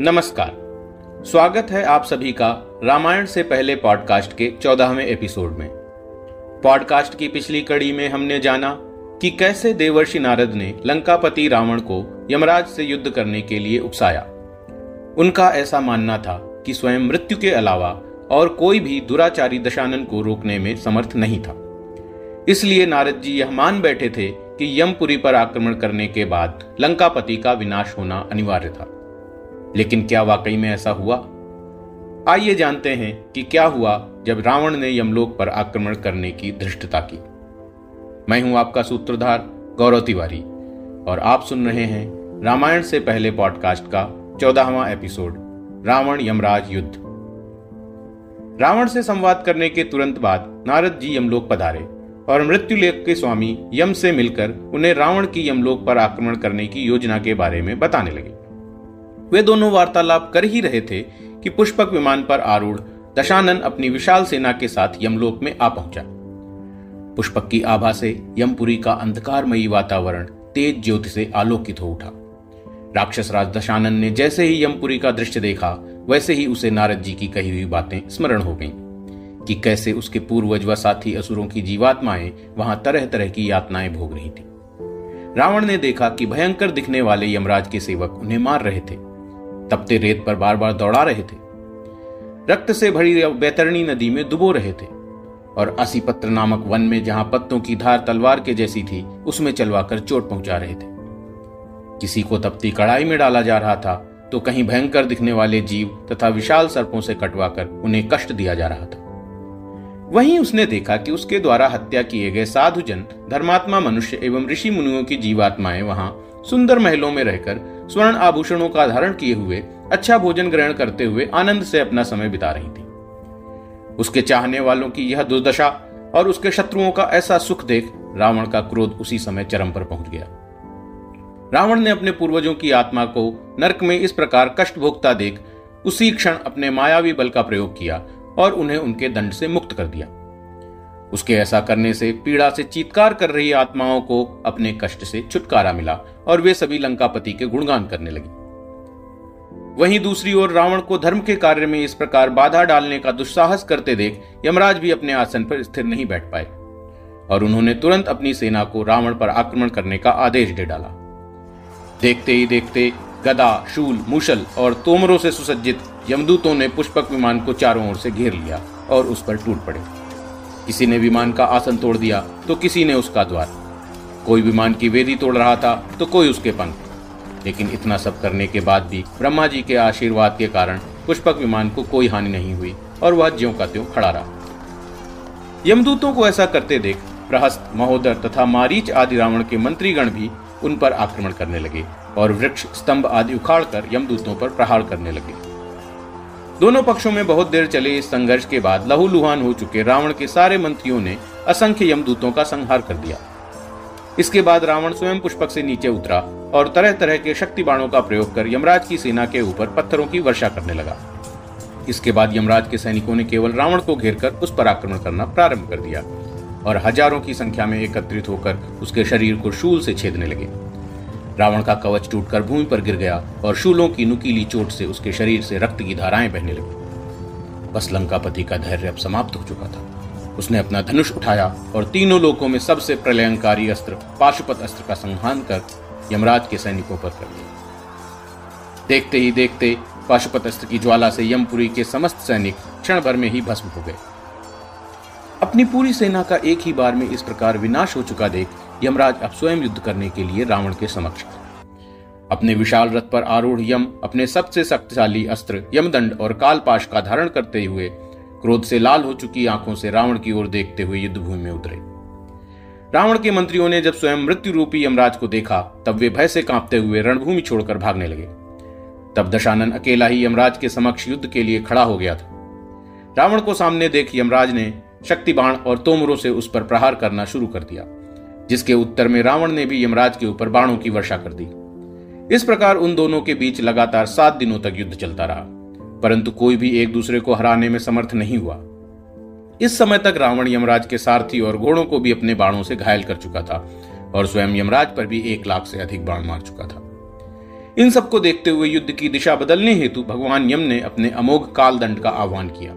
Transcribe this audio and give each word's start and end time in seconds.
नमस्कार। 0.00 0.52
स्वागत 1.26 1.70
है 1.70 1.84
आप 1.84 2.04
सभी 2.04 2.32
का 2.32 2.80
रामायण 2.84 3.26
से 3.26 3.42
पहले 3.42 3.76
पॉडकास्ट 3.76 4.32
के 4.32 4.52
चौदहवें 4.62 5.06
एपिसोड 5.06 5.58
में। 5.58 5.68
पॉडकास्ट 6.62 7.18
की 7.18 7.28
पिछली 7.28 7.60
कड़ी 7.60 7.92
में 7.92 8.08
हमने 8.08 8.38
जाना 8.38 8.76
कि 9.22 9.30
कैसे 9.30 9.72
देवर्षि 9.72 10.18
नारद 10.18 10.54
ने 10.54 10.74
लंकापति 10.86 11.48
रावण 11.48 11.80
को 11.80 12.26
यमराज 12.30 12.66
से 12.66 12.84
युद्ध 12.84 13.10
करने 13.10 13.42
के 13.42 13.58
लिए 13.58 13.78
उकसाया। 13.78 14.20
उनका 15.18 15.50
ऐसा 15.50 15.80
मानना 15.80 16.18
था 16.18 16.62
कि 16.66 16.74
स्वयं 16.74 17.00
मृत्यु 17.00 17.38
के 17.38 17.50
अलावा 17.50 18.02
और 18.30 18.48
कोई 18.48 18.80
भी 18.80 19.00
दुराचारी 19.00 19.58
दशानन 19.58 20.04
को 20.04 20.22
रोकने 20.22 20.58
में 20.58 20.76
समर्थ 20.76 21.16
नहीं 21.16 21.42
था। 21.42 21.56
इसलिए 22.48 22.86
नारद 22.86 23.14
जी 23.14 23.32
यह 23.32 23.50
मान 23.50 23.80
बैठे 23.80 24.08
थे 24.08 24.28
कि 24.30 24.80
यमपुरी 24.80 25.16
पर 25.16 25.34
आक्रमण 25.34 25.74
करने 25.74 26.06
के 26.06 26.24
बाद 26.24 26.76
लंकापति 26.80 27.36
का 27.36 27.52
विनाश 27.52 27.94
होना 27.98 28.28
अनिवार्य 28.32 28.68
था। 28.68 28.94
लेकिन 29.76 30.06
क्या 30.06 30.22
वाकई 30.22 30.56
में 30.56 30.70
ऐसा 30.70 30.90
हुआ? 30.90 31.16
आइए 32.28 32.54
जानते 32.54 32.90
हैं 32.90 33.30
कि 33.32 33.42
क्या 33.42 33.66
हुआ 33.66 33.96
जब 34.26 34.42
रावण 34.46 34.76
ने 34.76 34.98
यमलोक 34.98 35.36
पर 35.38 35.48
आक्रमण 35.48 35.94
करने 35.94 36.30
की 36.30 36.52
धृष्टता 36.52 37.00
की। 37.00 37.18
मैं 38.28 38.40
हूँ 38.42 38.56
आपका 38.56 38.82
सूत्रधार 38.82 39.44
गौरव 39.78 40.00
तिवारी 40.00 40.40
और 41.10 41.20
आप 41.22 41.42
सुन 41.42 41.66
रहे 41.66 41.84
हैं 41.84 42.06
रामायण 42.44 42.82
से 42.82 43.00
पहले 43.00 43.30
पॉडकास्ट 43.30 43.84
का 43.84 44.02
चौदाहवा 44.40 44.88
एपिसोड, 44.88 45.34
रावण 45.86 46.20
यमराज 46.20 46.72
युद्ध। 46.72 46.92
रावण 48.60 48.86
से 48.86 49.02
संवाद 49.02 49.42
करने 49.46 49.68
के 49.68 49.82
तुरंत 49.82 50.18
बाद 50.18 50.64
नारद 50.66 50.98
जी 51.02 51.16
यमलोक 51.16 51.48
पधारे, 51.48 51.80
और 52.28 52.42
मृत्युलेख 52.42 53.02
के 53.06 53.14
स्वामी 53.14 53.58
यम 53.74 53.92
से 53.92 54.12
मिलकर 54.12 54.50
उन्हें 54.74 54.94
रावण 54.94 55.26
की 55.26 55.48
यमलोक 55.48 55.86
पर 55.86 55.98
आक्रमण 55.98 56.36
करने 56.36 56.66
की 56.66 56.80
योजना 56.80 57.18
के 57.18 57.34
बारे 57.34 57.62
में 57.62 57.78
बताने 57.78 58.10
लगे। 58.10 58.37
वे 59.32 59.42
दोनों 59.42 59.70
वार्तालाप 59.70 60.30
कर 60.34 60.44
ही 60.44 60.60
रहे 60.60 60.80
थे 60.80 61.00
कि 61.42 61.50
पुष्पक 61.50 61.92
विमान 61.92 62.22
पर 62.22 62.40
आरूढ़ 62.40 62.80
दशानन 63.18 63.56
अपनी 63.56 63.88
विशाल 63.88 64.24
सेना 64.24 64.52
के 64.52 64.68
साथ 64.68 64.88
यमलोक 65.02 65.42
में 65.42 65.56
आ 65.58 65.68
पहुँचा। 65.68 66.02
पुष्पक 67.16 67.48
की 67.48 67.62
आभा 67.62 67.92
से 67.92 68.26
यमपुरी 68.38 68.76
का 68.76 68.92
अंधकारमयी 68.92 69.66
वातावरण 69.66 70.24
तेज 70.24 70.84
ज्योति 70.84 71.08
से 71.08 71.30
आलोकित 71.34 71.80
हो 71.80 71.88
उठा। 71.88 72.10
राक्षस 72.96 73.30
राज 73.30 73.46
दशानन 73.56 73.92
ने 73.92 74.10
जैसे 74.10 74.44
ही 74.44 74.64
यमपुरी 74.64 74.98
का 74.98 75.10
दृश्य 75.10 75.40
देखा, 75.40 75.70
वैसे 76.08 76.34
ही 76.34 76.46
उसे 76.46 76.70
नारद 76.70 77.02
जी 77.02 77.12
की 77.12 77.28
कही 77.28 77.50
हुई 77.50 77.64
बातें 77.64 78.08
स्मरण 78.08 78.42
हो 78.42 78.54
गईं 78.54 78.70
कि 79.44 79.54
कैसे 79.54 79.92
उसके 79.92 80.18
पूर्वज 80.18 80.64
व 80.64 80.74
साथी 80.74 81.14
असुरों 81.14 81.46
की 81.46 81.62
जीवात्माएँ 81.62 82.32
वहाँ 82.56 82.82
तरह 82.84 83.06
तरह 83.06 83.28
की 83.28 83.50
यातनाएँ 83.50 83.88
भोग 83.88 84.14
रही 84.14 84.30
थी। 84.30 84.44
रावण 85.38 85.64
ने 85.64 85.78
देखा 85.78 86.08
कि 86.08 86.26
भयंकर 86.26 86.70
दिखने 86.70 87.00
वाले 87.00 87.34
यमराज 87.34 87.68
के 87.68 87.80
सेवक 87.80 88.18
उन्हें 88.22 88.38
मार 88.38 88.62
रहे 88.62 88.80
थे। 88.80 89.07
तपते 89.70 89.98
रेत 89.98 90.24
पर 90.26 90.34
बार 90.34 90.56
बार 90.56 90.72
दौड़ा 90.72 91.02
रहे 91.02 91.22
थे। 91.22 91.36
रक्त 92.50 92.72
से 92.72 92.90
भरी 92.90 93.24
बैतरणी 93.26 93.84
नदी 93.84 94.10
में 94.10 94.28
डुबो 94.28 94.50
रहे 94.52 94.72
थे 94.72 94.86
और 95.56 95.76
पत्र 96.06 96.28
नामक 96.28 96.64
वन 96.66 96.80
में 96.80 97.02
जहाँ 97.04 97.24
पत्तों 97.24 97.60
की 97.60 97.76
धार 97.76 98.04
तलवार 98.06 98.40
के 98.40 98.54
जैसी 98.54 98.82
थी, 98.82 99.02
उसमें 99.26 99.52
चलवाकर 99.52 99.98
चोट 99.98 100.28
पहुँचा 100.30 100.56
रहे 100.56 100.74
थे। 100.74 100.96
किसी 102.00 102.22
को 102.22 102.38
तपती 102.38 102.70
कड़ाई 102.70 103.04
में 103.04 103.18
डाला 103.18 103.42
जा 103.42 103.58
रहा 103.58 103.74
था 103.76 103.94
तो 104.32 104.40
कहीं 104.40 104.64
भयंकर 104.64 105.04
दिखने 105.04 105.32
वाले 105.32 105.60
जीव 105.60 106.08
तथा 106.12 106.28
विशाल 106.28 106.68
सर्पों 106.68 107.00
से 107.00 107.14
कटवाकर 107.14 107.66
उन्हें 107.84 108.08
कष्ट 108.08 108.32
दिया 108.32 108.54
जा 108.54 108.66
रहा 108.66 108.86
था। 108.86 109.04
वहीं 110.12 110.38
उसने 110.38 110.66
देखा 110.66 110.96
कि 110.96 111.12
उसके 111.12 111.38
द्वारा 111.38 111.66
हत्या 111.68 112.02
किए 112.02 112.30
गए 112.30 112.44
साधुजन 112.44 113.04
धर्मात्मा 113.30 113.80
मनुष्य 113.80 114.20
एवं 114.22 114.46
ऋषि 114.46 114.70
मुनियों 114.70 115.04
की 115.04 115.16
जीवात्माएँ 115.16 115.82
वहाँ 115.82 116.10
सुंदर 116.50 116.78
महलों 116.78 117.12
में 117.12 117.22
रहकर 117.24 117.77
स्वर्ण 117.88 118.16
आभूषणों 118.16 118.68
का 118.68 118.86
धारण 118.86 119.12
किए 119.12 119.34
हुए 119.34 119.56
अच्छा 119.92 120.18
भोजन 120.18 120.50
ग्रहण 120.50 120.72
करते 120.72 121.04
हुए 121.04 121.30
आनंद 121.34 121.62
से 121.62 121.80
अपना 121.80 122.02
समय 122.02 122.28
बिता 122.28 122.50
रही 122.50 122.68
थी। 122.68 122.82
उसके 123.96 124.22
चाहने 124.22 124.60
वालों 124.60 124.90
की 124.90 125.02
यह 125.02 125.22
दुर्दशा 125.22 125.68
और 126.14 126.28
उसके 126.28 126.50
शत्रुओं 126.50 126.90
का 126.90 127.02
ऐसा 127.02 127.38
सुख 127.38 127.64
देख 127.64 127.92
रावण 128.16 128.46
का 128.46 128.60
क्रोध 128.60 128.98
उसी 129.00 129.18
समय 129.18 129.44
चरम 129.44 129.72
पर 129.72 129.84
पहुँच 129.84 130.08
गया। 130.08 130.26
रावण 131.54 131.80
ने 131.80 131.90
अपने 131.90 132.10
पूर्वजों 132.10 132.54
की 132.54 132.70
आत्मा 132.70 133.04
को 133.04 133.56
नरक 133.60 133.82
में 133.82 134.00
इस 134.00 134.12
प्रकार 134.12 134.54
कष्ट 134.60 134.78
भोगता 134.78 135.12
देख 135.12 135.40
उसी 135.86 136.10
क्षण 136.10 136.36
अपने 136.46 136.70
मायावी 136.70 137.12
बल 137.12 137.28
का 137.28 137.42
प्रयोग 137.42 137.78
किया 137.78 138.02
और 138.38 138.52
उन्हें 138.52 138.78
उनके 138.78 139.08
दंड 139.08 139.32
से 139.32 139.48
मुक्त 139.48 139.72
कर 139.72 139.86
दिया। 139.86 140.06
उसके 141.12 141.34
ऐसा 141.34 141.60
करने 141.60 141.92
से 141.94 142.10
पीड़ा 142.24 142.48
से 142.50 142.62
चीतकार 142.62 143.14
कर 143.14 143.30
रही 143.30 143.52
आत्माओं 143.52 144.00
को 144.00 144.42
अपने 144.46 144.72
कष्ट 144.72 145.04
से 145.04 145.22
छुटकारा 145.32 145.72
मिला 145.72 146.00
और 146.26 146.40
वे 146.40 146.54
सभी 146.54 146.78
लंकापति 146.78 147.32
के 147.32 147.46
गुणगान 147.46 147.86
करने 147.86 148.10
लगी। 148.10 148.36
वहीं 149.82 150.00
दूसरी 150.00 150.32
ओर 150.34 150.52
रावण 150.52 150.80
को 150.80 150.98
धर्म 150.98 151.20
के 151.20 151.36
कार्य 151.36 151.66
में 151.66 151.80
इस 151.80 151.94
प्रकार 151.94 152.30
बाधा 152.30 152.62
डालने 152.64 152.98
का 152.98 153.12
दुस्साहस 153.12 153.64
करते 153.64 153.94
देख 153.96 154.22
यमराज 154.46 154.78
भी 154.78 154.90
अपने 154.90 155.12
आसन 155.12 155.44
पर 155.44 155.62
स्थिर 155.62 155.84
नहीं 155.84 156.06
बैठ 156.06 156.30
पाए 156.32 156.44
और 157.30 157.44
उन्होंने 157.44 157.74
तुरंत 157.74 158.08
अपनी 158.08 158.34
सेना 158.34 158.64
को 158.64 158.82
रावण 158.82 159.14
पर 159.14 159.28
आक्रमण 159.28 159.68
करने 159.68 159.98
का 159.98 160.10
आदेश 160.10 160.50
दे 160.50 160.64
डाला। 160.64 160.88
देखते 162.02 162.32
ही 162.32 162.46
देखते 162.46 162.92
गदा, 163.24 163.64
शूल 163.74 163.98
मुशल 164.08 164.44
और 164.58 164.74
तोमरों 164.84 165.18
से 165.18 165.30
सुसज्जित 165.32 165.78
यमदूतों 166.10 166.54
ने 166.54 166.68
पुष्पक 166.68 167.10
विमान 167.10 167.40
को 167.40 167.52
चारों 167.52 167.88
ओर 167.88 167.96
से 167.96 168.10
घेर 168.10 168.32
लिया 168.32 168.60
और 168.90 169.06
उस 169.06 169.22
पर 169.22 169.36
टूट 169.36 169.64
पड़े। 169.66 169.80
किसी 170.68 170.86
ने 170.86 170.98
विमान 170.98 171.32
का 171.32 171.44
आसन 171.46 171.76
तोड़ 171.76 171.96
दिया 171.96 172.20
तो 172.48 172.54
किसी 172.56 172.84
ने 172.84 172.94
उसका 172.94 173.24
द्वार। 173.24 173.48
कोई 174.26 174.42
विमान 174.42 174.74
की 174.74 174.88
वेदी 174.88 175.14
तोड़ 175.16 175.36
रहा 175.36 175.54
था 175.56 175.74
तो 175.98 176.06
कोई 176.06 176.30
उसके 176.30 176.50
पंख। 176.52 177.44
लेकिन 177.44 177.70
इतना 177.72 177.96
सब 177.96 178.20
करने 178.20 178.46
के 178.46 178.60
बाद 178.60 178.82
भी 178.82 179.02
ब्रह्मा 179.18 179.46
जी 179.46 179.62
के 179.62 179.76
आशीर्वाद 179.78 180.34
के 180.38 180.46
कारण 180.48 180.78
पुष्पक 181.06 181.38
विमान 181.38 181.70
को 181.70 181.82
कोई 181.82 182.08
हानि 182.08 182.28
नहीं 182.28 182.54
हुई 182.54 182.74
और 183.02 183.14
वह 183.14 183.28
ज्यो 183.30 183.52
का 183.52 183.66
त्यों 183.66 183.84
खड़ा 183.86 184.10
रहा। 184.10 184.26
यमदूतों 185.66 186.12
को 186.14 186.28
ऐसा 186.28 186.46
करते 186.46 186.78
देख 186.78 186.96
प्रहस्त 187.28 187.70
महोदर 187.76 188.14
तथा 188.26 188.44
मारीच 188.46 188.90
आदि 188.90 189.16
रावण 189.16 189.42
के 189.42 189.56
मंत्रीगण 189.58 190.10
भी 190.10 190.30
उन 190.64 190.76
पर 190.76 190.92
आक्रमण 190.94 191.32
करने 191.32 191.58
लगे 191.58 191.84
और 192.16 192.32
वृक्ष 192.32 192.66
स्तंभ 192.76 193.06
आदि 193.06 193.34
उखाड़कर 193.34 193.88
यमदूतों 193.92 194.34
पर 194.34 194.48
प्रहार 194.50 194.82
करने 194.82 195.12
लगे। 195.12 195.47
दोनों 196.60 196.82
पक्षों 196.82 197.10
में 197.12 197.26
बहुत 197.26 197.50
देर 197.50 197.66
चले 197.66 197.90
इस 197.98 198.10
संघर्ष 198.10 198.44
के 198.44 198.60
बाद 198.60 198.86
लहूलुहान 198.88 199.42
हो 199.42 199.52
चुके 199.52 199.82
रावण 199.82 200.12
के 200.12 200.26
सारे 200.26 200.56
मंत्रियों 200.58 201.00
ने 201.00 201.16
असंख्य 201.48 201.90
यमदूतों 201.90 202.30
का 202.32 202.44
संहार 202.44 202.80
कर 202.80 202.94
दिया। 202.94 203.18
इसके 204.18 204.42
बाद 204.42 204.64
रावण 204.64 204.92
स्वयं 204.92 205.20
पुष्पक 205.20 205.50
से 205.50 205.62
नीचे 205.62 205.88
उतरा 205.88 206.18
और 206.54 206.72
तरह 206.76 206.92
तरह 206.92 207.16
के 207.16 207.34
शक्ति 207.34 207.62
बाणों 207.62 207.88
का 207.88 208.00
प्रयोग 208.00 208.34
कर 208.34 208.46
यमराज 208.46 208.88
की 208.88 208.98
सेना 208.98 209.26
के 209.26 209.40
ऊपर 209.40 209.66
पत्थरों 209.66 210.06
की 210.06 210.20
वर्षा 210.20 210.48
करने 210.48 210.74
लगा। 210.74 210.96
इसके 211.88 212.12
बाद 212.12 212.36
यमराज 212.36 212.68
के 212.70 212.78
सैनिकों 212.78 213.14
ने 213.14 213.24
केवल 213.24 213.52
रावण 213.52 213.80
को 213.80 213.96
घेर 213.96 214.14
कर 214.14 214.40
उस 214.42 214.54
पर 214.54 214.68
आक्रमण 214.68 214.98
करना 214.98 215.24
प्रारंभ 215.26 215.68
कर 215.70 215.80
दिया 215.80 216.02
और 216.66 216.82
हज़ारों 216.86 217.20
की 217.20 217.34
संख्या 217.34 217.66
में 217.66 217.80
एकत्रित 217.80 218.28
होकर 218.28 218.58
उसके 218.82 219.04
शरीर 219.04 219.36
को 219.36 219.52
शूल 219.52 219.80
से 219.80 219.94
छेदने 219.94 220.26
लगे। 220.26 220.48
रावण 221.38 221.62
का 221.62 221.74
कवच 221.74 222.10
टूटकर 222.10 222.42
भूमि 222.42 222.64
पर 222.64 222.80
गिर 222.80 222.96
गया 222.96 223.22
और 223.44 223.56
शूलों 223.56 223.88
की 223.88 224.04
नुकीली 224.04 224.44
चोट 224.44 224.68
से 224.68 224.86
उसके 224.86 225.12
शरीर 225.12 225.42
से 225.42 225.58
रक्त 225.58 225.82
की 225.82 225.94
धाराएँ 225.94 226.28
बहने 226.28 226.52
लगी। 226.52 227.72
बस 227.72 227.88
लंकापति 227.92 228.42
का 228.42 228.56
धैर्य 228.56 228.88
अब 228.88 228.96
समाप्त 228.96 229.36
हो 229.36 229.42
चुका 229.42 229.66
था। 229.66 230.34
उसने 230.38 230.58
अपना 230.58 230.82
धनुष 230.82 231.12
उठाया 231.12 231.54
और 231.74 231.84
तीनों 231.84 232.20
लोकों 232.20 232.48
में 232.48 232.58
सबसे 232.58 232.94
प्रलयंकारी 232.94 233.68
अस्त्र 233.68 233.94
पाशुपत 234.20 234.60
अस्त्र 234.60 234.84
का 234.88 234.94
संहान 234.94 235.40
कर 235.40 235.62
यमराज 236.12 236.48
के 236.48 236.58
सैनिकों 236.58 236.96
पर 236.96 237.08
कर 237.08 237.24
दिया। 237.24 238.86
देखते 238.88 239.18
ही 239.18 239.32
देखते 239.32 239.76
पाशुपत 240.08 240.46
अस्त्र 240.46 240.66
की 240.66 240.78
ज्वाला 240.78 241.10
से 241.10 241.32
यमपुरी 241.32 241.68
के 241.68 241.84
समस्त 241.84 242.16
सैनिक 242.16 242.54
क्षण 242.82 243.00
भर 243.00 243.16
में 243.16 243.30
ही 243.30 243.40
भस्म 243.40 243.68
हो 243.68 243.82
गए। 243.82 243.94
अपनी 245.42 245.64
पूरी 245.64 245.92
सेना 245.92 246.22
का 246.22 246.36
एक 246.36 246.58
ही 246.60 246.72
बार 246.72 246.94
में 246.94 247.10
इस 247.10 247.22
प्रकार 247.22 247.58
विनाश 247.58 247.96
हो 247.96 248.02
चुका 248.02 248.28
देख 248.28 248.48
यमराज 248.84 249.20
अब 249.22 249.30
स्वयं 249.30 249.56
युद्ध 249.56 249.78
करने 249.78 250.08
के 250.08 250.24
लिए 250.24 250.44
रावण 250.44 250.72
के 250.72 250.86
समक्ष। 250.86 251.24
अपने 252.30 252.54
विशाल 252.54 252.88
रथ 252.88 253.02
पर 253.02 253.22
आरूढ़ 253.22 253.60
यम, 253.60 253.86
अपने 254.04 254.26
सबसे 254.26 254.64
शक्तिशाली 254.64 255.26
अस्त्र, 255.26 255.62
यमदंड 255.74 256.20
और 256.20 256.32
कालपाश 256.32 256.86
का 256.86 257.00
धारण 257.00 257.28
करते 257.28 257.64
हुए 257.64 257.88
क्रोध 258.42 258.62
से 258.62 258.78
लाल 258.78 259.02
हो 259.02 259.12
चुकी 259.12 259.46
आँखों 259.46 259.74
से 259.74 259.90
रावण 259.90 260.18
की 260.18 260.32
ओर 260.32 260.48
देखते 260.48 260.82
हुए 260.82 260.98
युद्ध 260.98 261.16
भूमि 261.16 261.42
में 261.42 261.50
उतरे। 261.50 261.76
रावण 262.94 263.18
के 263.18 263.30
मंत्रियों 263.30 263.68
ने 263.68 263.80
जब 263.80 263.94
स्वयं 263.94 264.16
मृत्यु 264.16 264.52
रूपी 264.52 264.84
यमराज 264.84 265.16
को 265.16 265.28
देखा, 265.28 265.60
तब 265.86 265.94
वे 265.94 266.08
भय 266.08 266.28
से 266.28 266.42
कांपते 266.42 266.76
हुए 266.76 267.02
रणभूमि 267.02 267.40
छोड़कर 267.40 267.78
भागने 267.78 268.06
लगे। 268.06 268.26
तब 269.16 269.30
दशानन 269.30 269.70
अकेला 269.70 270.06
ही 270.06 270.24
यमराज 270.24 270.58
के 270.58 270.68
समक्ष 270.68 271.08
युद्ध 271.08 271.26
के 271.26 271.42
लिए 271.42 271.60
खड़ा 271.60 271.82
हो 271.82 271.98
गया 271.98 272.14
था। 272.14 272.30
रावण 273.18 273.40
को 273.40 273.54
सामने 273.54 273.88
देख 273.88 274.14
यमराज 274.14 274.50
ने 274.50 274.82
शक्ति 275.08 275.32
बाण 275.32 275.54
और 275.54 275.78
तोमरों 275.78 276.16
से 276.16 276.30
उस 276.30 276.50
पर 276.50 276.62
प्रहार 276.62 276.94
करना 276.94 277.24
शुरू 277.24 277.46
कर 277.46 277.62
दिया। 277.62 277.84
जिसके 278.50 278.74
उत्तर 278.74 279.08
में 279.08 279.22
रावण 279.22 279.52
ने 279.52 279.66
भी 279.66 279.84
यमराज 279.84 280.16
के 280.16 280.26
ऊपर 280.26 280.48
बाणों 280.48 280.76
की 280.76 280.90
वर्षा 280.90 281.16
कर 281.16 281.32
दी। 281.32 281.46
इस 282.34 282.44
प्रकार 282.44 282.76
उन 282.76 282.94
दोनों 282.94 283.20
के 283.20 283.34
बीच 283.34 283.60
लगातार 283.60 284.06
सात 284.06 284.36
दिनों 284.36 284.58
तक 284.58 284.74
युद्ध 284.76 284.94
चलता 284.94 285.24
रहा, 285.24 285.44
परंतु 286.02 286.30
कोई 286.30 286.56
भी 286.56 286.70
एक 286.80 286.92
दूसरे 286.92 287.20
को 287.20 287.34
हराने 287.34 287.68
में 287.68 287.78
समर्थ 287.78 288.14
नहीं 288.14 288.38
हुआ। 288.38 288.58
इस 289.60 289.78
समय 289.78 289.98
तक 289.98 290.14
रावण 290.16 290.48
यमराज 290.48 290.86
के 290.86 290.98
सारथी 290.98 291.40
और 291.40 291.56
घोड़ों 291.56 291.84
को 291.84 291.98
भी 292.00 292.12
अपने 292.12 292.34
बाणों 292.34 292.62
से 292.62 292.76
घायल 292.76 293.02
कर 293.02 293.16
चुका 293.16 293.42
था 293.42 293.56
और 294.14 294.26
स्वयं 294.26 294.56
यमराज 294.56 294.94
पर 294.96 295.06
भी 295.06 295.20
एक 295.32 295.46
लाख 295.46 295.66
से 295.66 295.80
अधिक 295.80 296.04
बाण 296.06 296.26
मार 296.26 296.40
चुका 296.40 296.66
था। 296.66 296.82
इन 297.78 297.90
सबको 297.90 298.20
देखते 298.20 298.50
हुए 298.50 298.68
युद्ध 298.68 298.90
की 298.90 299.08
दिशा 299.08 299.34
बदलने 299.36 299.74
हेतु 299.74 300.02
भगवान 300.02 300.50
यम 300.50 300.60
ने 300.60 300.80
अपने 300.80 301.10
अमोघ 301.10 301.40
काल 301.52 301.78
दंड 301.78 302.00
का 302.00 302.10
आह्वान 302.10 302.48
किया। 302.50 302.72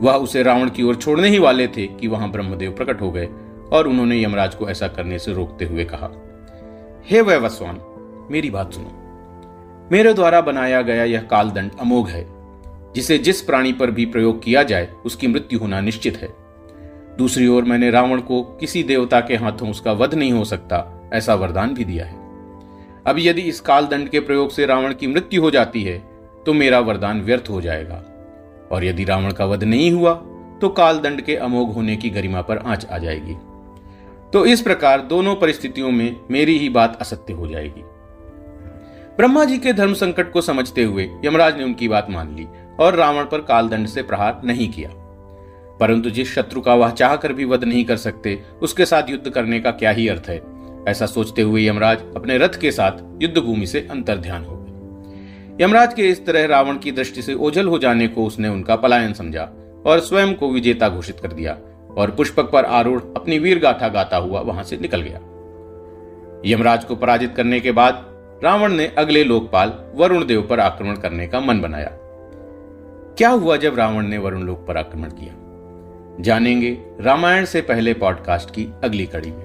वह 0.00 0.14
उसे 0.14 0.42
रावण 0.42 0.68
की 0.68 0.82
ओर 0.82 0.94
छोड़ने 0.94 1.28
ही 1.28 1.38
वाले 1.38 1.66
थे 1.68 1.86
कि 1.86 2.08
वहाँ 2.08 2.30
ब्रह्मदेव 2.30 2.72
प्रकट 2.72 3.00
हो 3.00 3.10
गए। 3.10 3.28
और 3.74 3.88
उन्होंने 3.88 4.22
यमराज 4.22 4.54
को 4.54 4.68
ऐसा 4.68 4.88
करने 4.88 5.18
से 5.18 5.32
रोकते 5.32 5.64
हुए 5.64 5.84
कहा, 5.84 6.10
हे 7.06 7.18
hey 7.18 7.28
वैवस्वान, 7.28 7.80
मेरी 8.30 8.50
बात 8.50 8.72
सुनो। 8.72 9.00
मेरे 9.92 10.14
द्वारा 10.14 10.40
बनाया 10.40 10.82
गया 10.82 11.04
यह 11.04 11.22
कालदंड 11.22 11.70
अमोघ 11.80 12.08
है, 12.08 12.26
जिसे 12.94 13.18
जिस 13.18 13.40
प्राणी 13.42 13.72
पर 13.72 13.90
भी 13.90 14.06
प्रयोग 14.06 14.42
किया 14.42 14.62
जाए, 14.62 14.88
उसकी 15.04 15.26
मृत्यु 15.26 15.58
होना 15.58 15.80
निश्चित 15.80 16.16
है। 16.16 16.28
दूसरी 17.18 17.46
ओर 17.46 17.64
मैंने 17.64 17.90
रावण 17.90 18.20
को 18.20 18.42
किसी 18.42 18.82
देवता 18.82 19.20
के 19.20 19.36
हाथों 19.36 19.70
उसका 19.70 19.92
वध 19.92 20.14
नहीं 20.14 20.32
हो 20.32 20.44
सकता, 20.44 21.10
ऐसा 21.14 21.34
वरदान 21.34 21.74
भी 21.74 21.84
दिया 21.84 22.06
है। 22.06 22.14
अब 23.06 23.16
यदि 23.18 23.40
इस 23.40 23.60
कालदंड 23.60 24.08
के 24.08 24.20
प्रयोग 24.20 24.50
से 24.50 24.66
रावण 24.66 24.94
की 24.94 25.06
मृत्यु 25.06 25.42
हो 25.42 25.50
जाती 25.50 25.82
है 25.82 25.98
तो 26.46 26.52
मेरा 26.52 26.80
वरदान 26.80 27.20
व्यर्थ 27.20 27.50
हो 27.50 27.60
जाएगा। 27.60 28.04
और 28.72 28.84
यदि 28.84 29.04
रावण 29.04 29.32
का 29.32 29.44
वध 29.44 29.64
नहीं 29.64 29.90
हुआ 29.90 30.12
तो 30.60 30.68
कालदंड 30.68 31.20
के 31.20 31.36
अमोघ 31.36 31.68
होने 31.74 31.96
की 31.96 32.10
गरिमा 32.10 32.40
पर 32.42 32.58
आँच 32.58 32.86
आ 32.86 32.98
जाएगी। 32.98 33.36
तो 34.32 34.46
इस 34.46 34.60
प्रकार 34.60 35.00
दोनों 35.00 35.36
परिस्थितियों 35.36 35.90
में 35.90 36.16
मेरी 36.30 36.58
ही 36.58 36.68
बात 36.68 36.98
असत्य 37.00 37.32
हो 37.32 37.46
जाएगी। 37.46 37.82
ब्रह्मा 39.16 39.44
जी 39.44 39.58
के 39.58 39.72
धर्म 39.72 39.94
संकट 39.94 40.32
को 40.32 40.40
समझते 40.40 40.84
हुए 40.84 41.08
यमराज 41.24 41.56
ने 41.56 41.64
उनकी 41.64 41.88
बात 41.88 42.06
मान 42.10 42.34
ली 42.36 42.46
और 42.80 42.94
रावण 42.94 43.24
पर 43.24 43.40
कालदंड 43.40 43.86
से 43.86 44.02
प्रहार 44.02 44.40
नहीं 44.44 44.68
किया। 44.68 44.90
परंतु 45.80 46.10
जिस 46.10 46.34
शत्रु 46.34 46.60
का 46.60 46.74
वह 46.74 46.90
चाहकर 46.90 47.32
भी 47.32 47.44
वध 47.44 47.64
नहीं 47.64 47.84
कर 47.84 47.96
सकते, 47.96 48.42
उसके 48.62 48.86
साथ 48.86 49.02
युद्ध 49.10 49.30
करने 49.30 49.60
का 49.60 49.70
क्या 49.70 49.90
ही 49.90 50.08
अर्थ 50.08 50.22
है? 50.28 50.42
ऐसा 50.88 51.06
सोचते 51.06 51.42
हुए 51.42 51.66
यमराज 51.66 51.98
अपने 52.16 52.38
रथ 52.38 52.60
के 52.60 52.70
साथ 52.70 53.22
युद्ध 53.22 53.38
भूमि 53.38 53.66
से 53.66 53.88
अंतर 53.90 54.16
ध्यान 54.16 54.44
हो 54.44 54.56
गए। 54.56 55.64
यमराज 55.64 55.94
के 55.94 56.08
इस 56.08 56.26
तरह 56.26 56.46
रावण 56.46 56.78
की 56.78 56.92
दृष्टि 56.92 57.22
से 57.22 57.34
ओझल 57.34 57.68
हो 57.68 57.78
जाने 57.78 58.08
को 58.08 58.24
उसने 58.24 58.48
उनका 58.48 58.76
पलायन 58.76 59.12
समझा 59.12 59.50
और 59.86 60.00
स्वयं 60.00 60.34
को 60.34 60.50
विजेता 60.50 60.88
घोषित 60.88 61.20
कर 61.20 61.28
दिया। 61.28 61.58
और 61.98 62.10
पुष्पक 62.10 62.50
पर 62.50 62.64
आरूढ़ 62.64 63.00
अपनी 63.16 63.38
वीर 63.38 63.58
गाथा 63.58 63.88
गाता 63.88 64.16
हुआ 64.16 64.40
वहाँ 64.40 64.62
से 64.64 64.76
निकल 64.76 65.00
गया। 65.00 65.20
यमराज 66.46 66.84
को 66.84 66.96
पराजित 66.96 67.34
करने 67.34 67.60
के 67.60 67.72
बाद 67.72 68.04
रावण 68.44 68.72
ने 68.72 68.86
अगले 68.98 69.24
लोकपाल 69.24 69.72
वरुण 69.94 70.26
देव 70.26 70.42
पर 70.42 70.60
आक्रमण 70.60 70.96
करने 70.96 71.26
का 71.28 71.40
मन 71.40 71.60
बनाया। 71.60 71.90
क्या 73.18 73.28
हुआ 73.28 73.56
जब 73.56 73.78
रावण 73.78 74.06
ने 74.06 74.18
वरुण 74.18 74.42
लोक 74.42 74.66
पर 74.66 74.76
आक्रमण 74.76 75.10
किया? 75.10 75.34
जानेंगे 76.20 76.78
रामायण 77.00 77.44
से 77.44 77.60
पहले 77.60 77.94
पॉडकास्ट 77.94 78.50
की 78.50 78.66
अगली 78.84 79.06
कड़ी 79.06 79.30
में। 79.30 79.44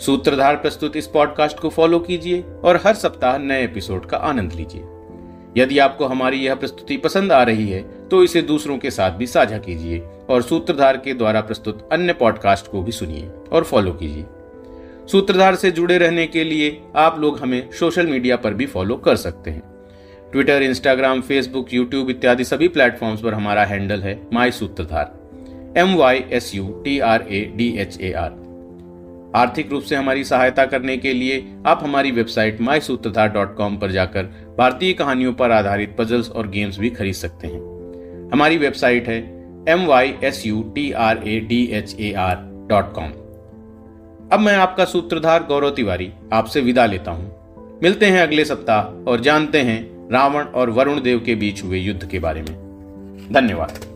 सूत्रधार 0.00 0.56
प्रस्तुत 0.56 0.96
इस 0.96 1.06
पॉडकास्ट 1.06 1.58
को 1.58 1.68
फॉलो 1.68 1.98
कीजिए 1.98 2.44
और 2.64 2.80
हर 2.84 2.94
सप्ताह 2.94 3.38
नए 3.38 3.64
एपिसोड 3.64 4.06
का 4.06 4.16
आनंद 4.16 4.52
लीजिए। 4.52 4.82
यदि 5.56 5.78
आपको 5.78 6.06
हमारी 6.06 6.36
यह 6.36 6.54
प्रस्तुति 6.54 6.96
पसंद 6.96 7.32
आ 7.32 7.42
रही 7.42 7.68
है 7.70 8.08
तो 8.08 8.22
इसे 8.24 8.42
दूसरों 8.42 8.78
के 8.78 8.90
साथ 8.90 9.10
भी 9.10 9.26
साझा 9.26 9.58
कीजिए। 9.58 9.98
और 10.30 10.42
सूत्रधार 10.42 10.96
के 10.96 11.14
द्वारा 11.14 11.40
प्रस्तुत 11.40 11.88
अन्य 11.92 12.12
पॉडकास्ट 12.12 12.70
को 12.70 12.82
भी 12.82 12.92
सुनिए 12.92 13.30
और 13.52 13.64
फॉलो 13.64 13.92
कीजिए। 13.92 14.24
सूत्रधार 15.12 15.54
से 15.54 15.70
जुड़े 15.70 15.98
रहने 15.98 16.26
के 16.26 16.44
लिए 16.44 16.82
आप 16.96 17.20
लोग 17.20 17.38
हमें 17.38 17.70
सोशल 17.70 18.06
मीडिया 18.06 18.36
पर 18.36 18.54
भी 18.54 18.66
फॉलो 18.66 18.96
कर 18.96 19.16
सकते 19.16 19.50
हैं। 19.50 19.62
ट्विटर 20.32 20.62
इंस्टाग्राम 20.62 21.20
फेसबुक 21.20 21.74
यूट्यूब 21.74 22.10
इत्यादि 22.10 22.44
सभी 22.44 22.68
प्लेटफॉर्म्स 22.68 23.20
पर 23.20 23.34
हमारा 23.34 23.64
हैंडल 23.64 24.00
है 24.00 24.20
my 24.32 24.50
Sutradhar 24.50 25.14
M 25.76 25.94
Y 25.94 26.24
S 26.30 26.54
U 26.54 26.68
T 26.84 26.98
R 26.98 27.22
A 27.22 27.52
D 27.56 27.68
H 27.78 28.00
A 28.00 28.12
R 28.12 28.44
आर्थिक 29.36 29.70
रूप 29.70 29.82
से 29.82 29.96
हमारी 29.96 30.24
सहायता 30.24 30.66
करने 30.66 30.96
के 30.96 31.12
लिए 31.12 31.54
आप 31.66 31.80
हमारी 31.82 32.10
वेबसाइट 32.10 32.60
माई 32.60 32.80
सूत्रधार 32.80 33.28
डॉट 33.28 33.56
कॉम 33.56 33.76
पर 33.76 33.90
जाकर 33.90 34.22
भारतीय 34.58 34.92
कहानियों 34.92 35.32
पर 35.32 35.50
आधारित 35.50 35.96
पजल्स 35.98 36.30
और 36.30 36.48
गेम्स 36.48 36.78
भी 36.78 36.90
खरीद 36.90 37.14
सकते 37.14 37.46
हैं। 37.46 38.30
हमारी 38.32 38.56
वेबसाइट 38.56 39.08
है 39.08 39.35
M 39.68 39.86
Y 39.86 40.14
S 40.24 40.46
U 40.46 40.62
T 40.74 40.90
R 40.92 41.22
A 41.24 41.38
D 41.40 41.62
H 41.72 41.96
A 42.00 42.12
R 42.12 42.36
dot 42.68 42.92
com 42.92 43.10
अब 44.32 44.40
मैं 44.40 44.54
आपका 44.56 44.84
सूत्रधार 44.84 45.42
गौरव 45.42 45.70
तिवारी 45.70 46.10
आपसे 46.32 46.60
विदा 46.60 46.86
लेता 46.86 47.10
हूँ। 47.10 47.78
मिलते 47.82 48.06
हैं 48.06 48.20
अगले 48.20 48.44
सप्ताह 48.44 49.10
और 49.10 49.20
जानते 49.20 49.60
हैं 49.60 49.80
रावण 50.12 50.44
और 50.44 50.70
वरुण 50.70 51.00
देव 51.00 51.22
के 51.26 51.34
बीच 51.34 51.62
हुए 51.64 51.78
युद्ध 51.78 52.08
के 52.08 52.18
बारे 52.18 52.42
में। 52.42 52.54
धन्यवाद। 53.32 53.95